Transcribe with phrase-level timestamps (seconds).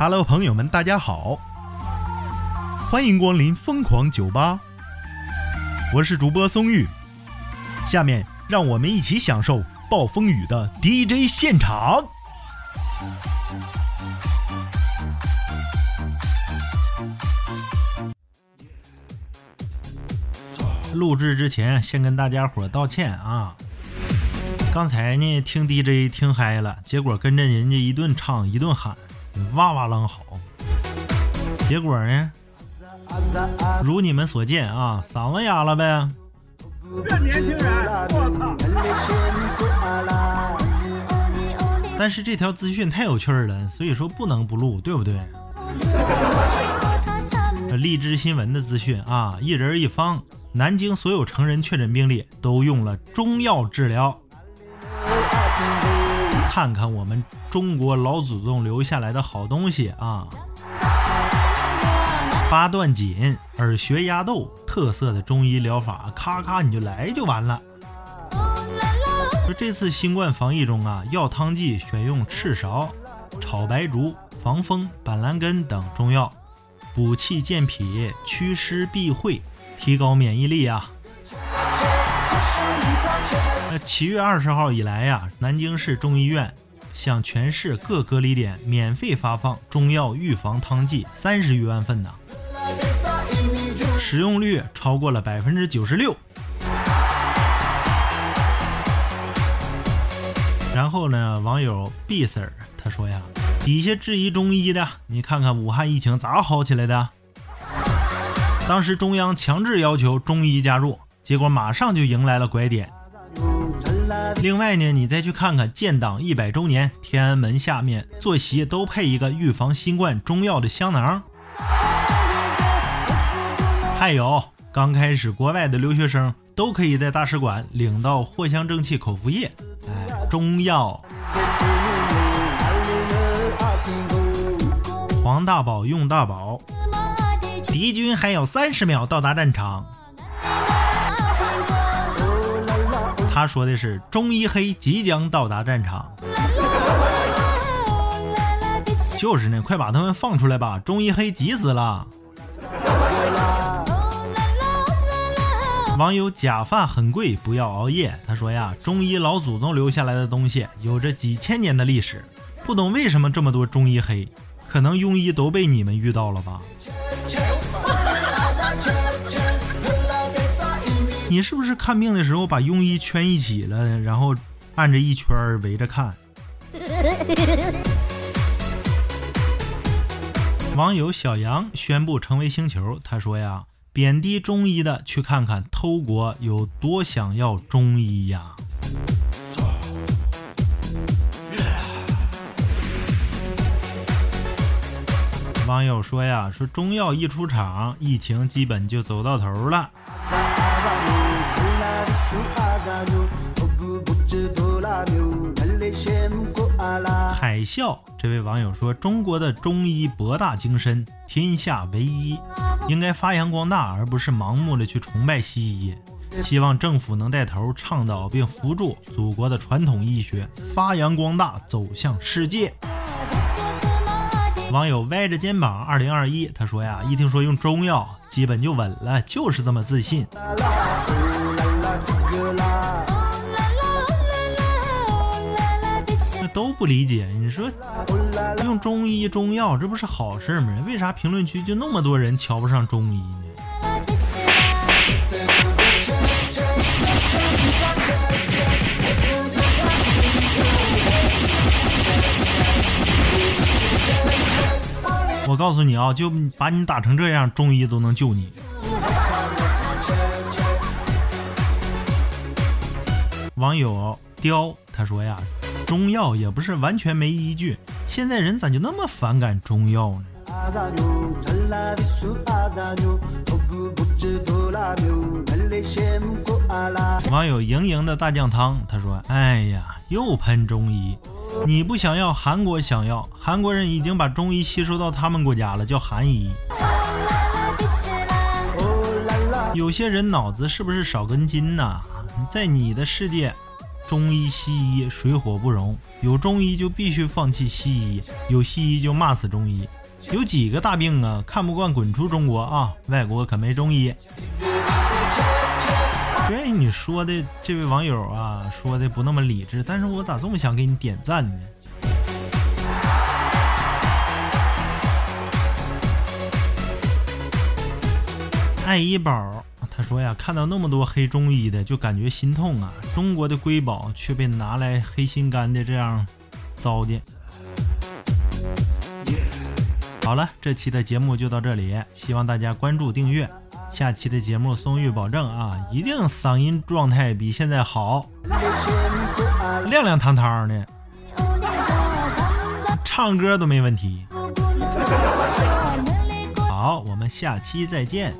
[0.00, 1.36] Hello，朋友们，大家好，
[2.88, 4.60] 欢迎光临疯狂酒吧，
[5.92, 6.86] 我是主播松玉，
[7.84, 12.04] 下面让我们一起享受暴风雨的 DJ 现场。
[20.94, 23.56] 录制之前，先跟大家伙道歉啊！
[24.72, 28.96] 刚才呢，听 DJ 听嗨了，结果跟着人家一顿唱一顿喊，
[29.54, 30.20] 哇哇浪好。
[31.68, 32.30] 结果呢，
[33.82, 36.08] 如你们所见啊，嗓子哑了呗。
[37.06, 37.60] 这年轻人，
[38.10, 38.56] 我操！
[41.98, 45.14] 但是这条资讯太有趣了，所以说不能不录，对不对？
[47.76, 54.18] 荔枝新闻的资讯啊，一人一方，南京所有成人确诊病例都用了中药治疗。
[56.50, 60.26] 看看我们中国老祖宗留下来的好东西啊！
[62.50, 67.60] 八段锦、耳穴压豆，特色的中医疗法，咔咔你就来就完了。
[69.44, 72.88] 说这次新冠防疫中啊，药汤剂选用赤芍、
[73.40, 76.32] 炒白术、防风、板蓝根等中药，
[76.94, 79.40] 补气健脾、祛湿避秽，
[79.78, 80.90] 提高免疫力啊。
[83.70, 86.52] 那七月二十号以来呀，南京市中医院
[86.92, 92.10] 向全市各隔离点免费发放中药预防汤剂三十余万份呢，
[93.98, 96.16] 使用率超过了百分之九十六。
[100.74, 103.20] 然后呢，网友 B Sir 他说呀，
[103.60, 107.08] 底下质疑中医的，你看看武汉疫情咋好起来的？
[108.68, 112.90] 当时中央强制要求中医加入，结果马上就迎来了拐点。
[114.40, 121.22] 另外呢，你再去看看建党一百周年，天安门下面坐席都配一个预防新冠中药的香囊。
[123.98, 124.42] 还有，
[124.72, 129.52] 刚开始国外的留学生都可以在大使馆领到藿香正气口服液，
[129.86, 130.98] 哎，中药。
[135.22, 136.58] 黄大宝用大宝，
[137.66, 139.84] 敌军还有三十秒到达战场。
[143.38, 146.10] 他说的是中医黑即将到达战场，
[149.16, 150.80] 就是呢，快把他们放出来吧！
[150.80, 152.04] 中医黑急死了。
[155.96, 158.12] 网友假发很贵，不要熬夜。
[158.26, 162.24] 他说呀，中医老祖宗留下来的东西有着几千年的历史，
[162.64, 164.26] 不懂为什么这么多中医黑，
[164.66, 166.60] 可能庸医都被你们遇到了吧。
[171.30, 174.34] 你是不是看病的时候把庸医圈一起了，然后
[174.76, 176.16] 按着一圈围着看？
[180.74, 188.56] 网友小杨宣布成为星球，他说呀，贬低中医的去看看偷国有多想要中医呀！
[195.66, 199.90] 网友说呀，说中药一出场，疫情基本就走到头了。
[207.40, 212.38] 海啸这位网友说：“中国的中医博大精深，天下唯一，
[212.88, 215.94] 应该发扬光大，而不是盲目的去崇拜西医。
[216.44, 222.72] 希望政府能带头倡导并扶助祖国的传统医学发扬光大，走向世界。”
[224.70, 230.24] 网友歪着肩膀二零二一他说呀：“一听说用中药，基本就稳了，就是这么自信。”
[236.54, 237.68] 都不理解，你说
[238.62, 240.80] 用中医中药这不是好事吗？
[240.86, 243.47] 为啥评论区就那么多人瞧不上中医呢？
[255.58, 258.50] 告诉你啊，就把你打成这样，中医都能救你。
[263.56, 265.36] 网友雕他说呀。
[265.84, 270.24] 中药也不是完全没依据，现在人咋就那么反感中药呢？
[277.30, 281.16] 网友莹莹的大酱汤，他说：“哎呀，又喷中医，
[281.66, 286.50] 你不想要，韩国想要，韩国人已经把中医吸收到他们国家了，叫韩医。
[289.74, 292.00] 有些人脑子是不是少根筋呐？
[292.50, 293.54] 在你的世界。”
[294.08, 299.86] 中医西医水火不容，有中医就必须放弃西医，有西医就骂死中医。
[300.32, 302.90] 有几个大病啊，看不惯滚出中国啊！
[303.08, 304.14] 外国可没中医。
[306.48, 311.60] 虽然你说的这位网友啊说的不那么理智，但是我咋这么想给你点赞呢？
[318.86, 322.90] 爱医宝他说呀，看到那么多黑中医的，就感觉心痛啊！
[323.14, 326.26] 中国的瑰宝却被拿来黑心肝的这样
[326.74, 327.20] 糟践。
[330.24, 333.46] 好了，这期的节目就到这里，希望大家关注订阅。
[333.90, 338.24] 下期的节目，松玉保证啊，一定嗓音状态比现在好，
[339.86, 340.86] 亮亮堂堂的，
[343.04, 344.26] 唱歌都没问题。
[346.68, 348.32] 好，我们下期再见。